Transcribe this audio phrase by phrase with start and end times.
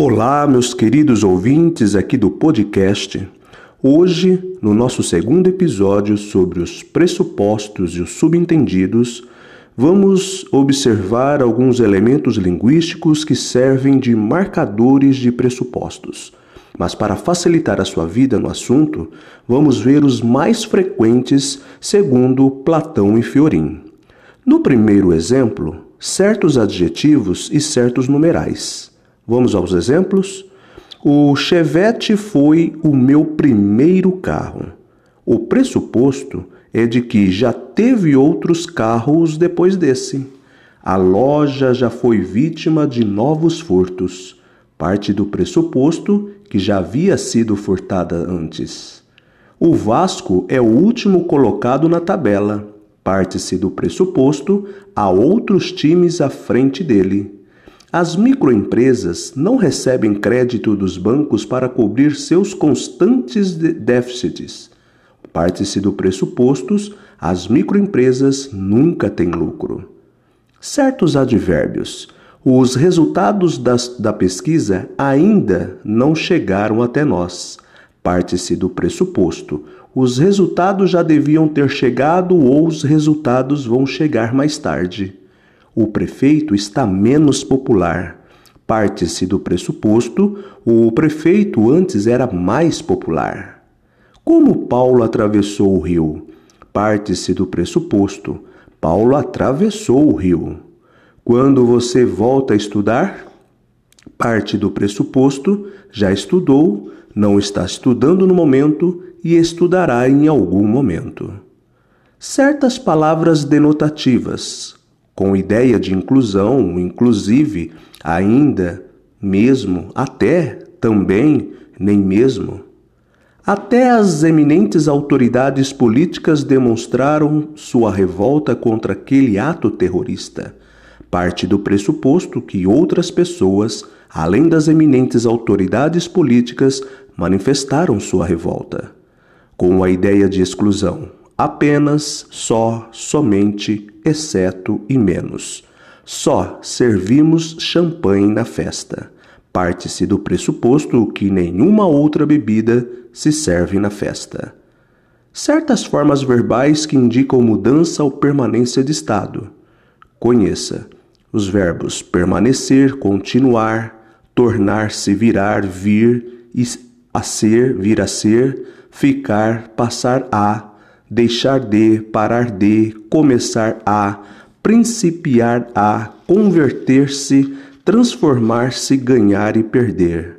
[0.00, 3.28] Olá, meus queridos ouvintes aqui do podcast.
[3.82, 9.26] Hoje, no nosso segundo episódio sobre os pressupostos e os subentendidos,
[9.76, 16.32] vamos observar alguns elementos linguísticos que servem de marcadores de pressupostos.
[16.78, 19.10] Mas para facilitar a sua vida no assunto,
[19.48, 23.80] vamos ver os mais frequentes segundo Platão e Fiorin.
[24.46, 28.96] No primeiro exemplo, certos adjetivos e certos numerais.
[29.28, 30.46] Vamos aos exemplos?
[31.04, 34.72] O Chevette foi o meu primeiro carro.
[35.22, 40.26] O pressuposto é de que já teve outros carros depois desse.
[40.82, 44.40] A loja já foi vítima de novos furtos.
[44.78, 49.02] Parte do pressuposto que já havia sido furtada antes.
[49.60, 52.66] O Vasco é o último colocado na tabela.
[53.04, 57.37] Parte-se do pressuposto há outros times à frente dele.
[57.90, 64.70] As microempresas não recebem crédito dos bancos para cobrir seus constantes déficits.
[65.32, 69.90] Parte-se do pressupostos, as microempresas nunca têm lucro.
[70.60, 72.08] Certos advérbios.
[72.44, 77.56] Os resultados das, da pesquisa ainda não chegaram até nós.
[78.02, 79.64] Parte-se do pressuposto.
[79.94, 85.17] Os resultados já deviam ter chegado ou os resultados vão chegar mais tarde
[85.80, 88.26] o prefeito está menos popular.
[88.66, 93.62] Parte-se do pressuposto, o prefeito antes era mais popular.
[94.24, 96.26] Como Paulo atravessou o rio?
[96.72, 98.40] Parte-se do pressuposto,
[98.80, 100.58] Paulo atravessou o rio.
[101.24, 103.28] Quando você volta a estudar?
[104.18, 111.32] Parte do pressuposto, já estudou, não está estudando no momento e estudará em algum momento.
[112.18, 114.77] Certas palavras denotativas,
[115.18, 117.72] com ideia de inclusão, inclusive,
[118.04, 118.84] ainda,
[119.20, 122.60] mesmo, até, também, nem mesmo.
[123.44, 130.54] Até as eminentes autoridades políticas demonstraram sua revolta contra aquele ato terrorista.
[131.10, 136.80] Parte do pressuposto que outras pessoas, além das eminentes autoridades políticas,
[137.16, 138.92] manifestaram sua revolta.
[139.56, 145.64] Com a ideia de exclusão, apenas, só, somente, exceto e menos.
[146.04, 149.10] Só servimos champanhe na festa.
[149.52, 154.54] Parte-se do pressuposto que nenhuma outra bebida se serve na festa.
[155.32, 159.50] Certas formas verbais que indicam mudança ou permanência de estado.
[160.18, 160.88] Conheça
[161.32, 166.48] os verbos permanecer, continuar, tornar-se, virar, vir,
[167.12, 170.67] a ser, vir a ser, ficar, passar a,
[171.10, 174.20] deixar de, parar de, começar a,
[174.62, 177.54] principiar a, converter-se,
[177.84, 180.38] transformar-se, ganhar e perder.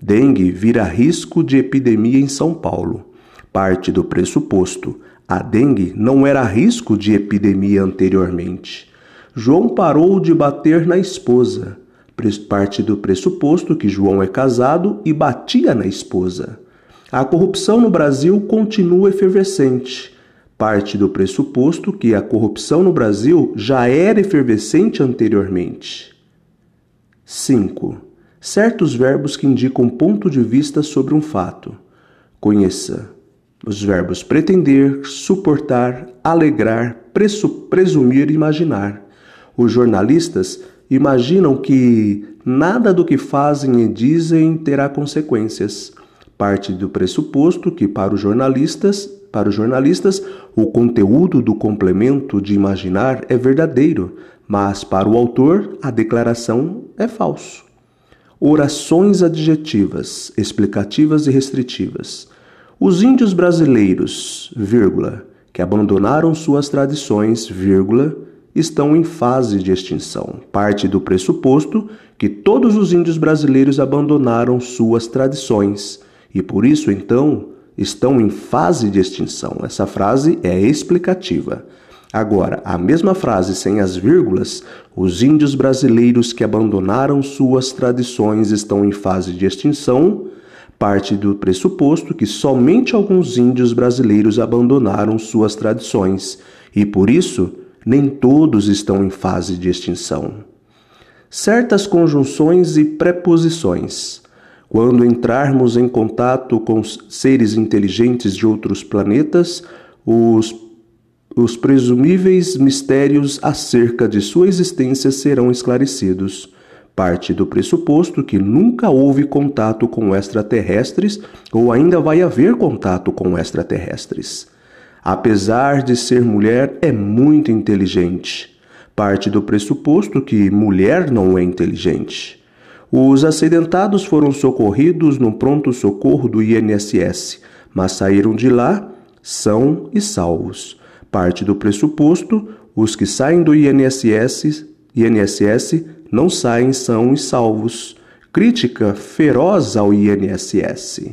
[0.00, 3.06] Dengue vira risco de epidemia em São Paulo.
[3.52, 8.90] Parte do pressuposto: a dengue não era risco de epidemia anteriormente.
[9.34, 11.78] João parou de bater na esposa.
[12.48, 16.60] Parte do pressuposto que João é casado e batia na esposa.
[17.14, 20.12] A corrupção no Brasil continua efervescente.
[20.58, 26.12] Parte do pressuposto que a corrupção no Brasil já era efervescente anteriormente.
[27.24, 27.98] 5.
[28.40, 31.76] Certos verbos que indicam ponto de vista sobre um fato.
[32.40, 33.10] Conheça
[33.64, 36.98] os verbos pretender, suportar, alegrar,
[37.70, 39.06] presumir e imaginar.
[39.56, 40.60] Os jornalistas
[40.90, 45.92] imaginam que nada do que fazem e dizem terá consequências
[46.44, 50.22] parte do pressuposto que para os jornalistas, para os jornalistas,
[50.54, 54.16] o conteúdo do complemento de imaginar é verdadeiro,
[54.46, 57.64] mas para o autor a declaração é falso.
[58.38, 62.28] Orações adjetivas, explicativas e restritivas.
[62.78, 68.14] Os índios brasileiros, vírgula, que abandonaram suas tradições, vírgula,
[68.54, 70.40] estão em fase de extinção.
[70.52, 71.88] Parte do pressuposto
[72.18, 76.03] que todos os índios brasileiros abandonaram suas tradições
[76.34, 79.58] e por isso então estão em fase de extinção.
[79.62, 81.64] Essa frase é explicativa.
[82.12, 84.62] Agora, a mesma frase sem as vírgulas,
[84.94, 90.28] os índios brasileiros que abandonaram suas tradições estão em fase de extinção,
[90.78, 96.38] parte do pressuposto que somente alguns índios brasileiros abandonaram suas tradições
[96.74, 97.52] e por isso
[97.84, 100.34] nem todos estão em fase de extinção.
[101.28, 104.22] Certas conjunções e preposições.
[104.74, 109.62] Quando entrarmos em contato com seres inteligentes de outros planetas,
[110.04, 110.52] os,
[111.36, 116.52] os presumíveis mistérios acerca de sua existência serão esclarecidos.
[116.92, 121.20] parte do pressuposto que nunca houve contato com extraterrestres
[121.52, 124.48] ou ainda vai haver contato com extraterrestres.
[125.04, 128.58] Apesar de ser mulher, é muito inteligente.
[128.96, 132.43] Parte do pressuposto que mulher não é inteligente.
[132.90, 137.40] Os acidentados foram socorridos no pronto-socorro do INSS,
[137.72, 138.90] mas saíram de lá
[139.22, 140.78] são e salvos.
[141.10, 147.96] Parte do pressuposto, os que saem do INSS, INSS não saem são e salvos.
[148.32, 151.12] Crítica feroz ao INSS.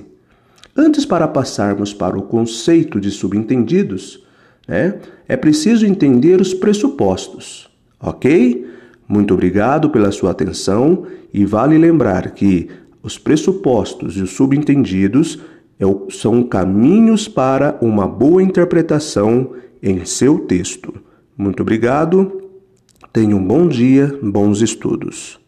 [0.75, 4.23] Antes, para passarmos para o conceito de subentendidos,
[4.67, 4.95] né,
[5.27, 7.69] é preciso entender os pressupostos,
[7.99, 8.70] ok?
[9.11, 11.03] Muito obrigado pela sua atenção
[11.33, 12.69] e vale lembrar que
[13.03, 15.37] os pressupostos e os subentendidos
[15.77, 19.51] é são caminhos para uma boa interpretação
[19.83, 20.93] em seu texto.
[21.37, 22.41] Muito obrigado,
[23.11, 25.40] tenha um bom dia, bons estudos.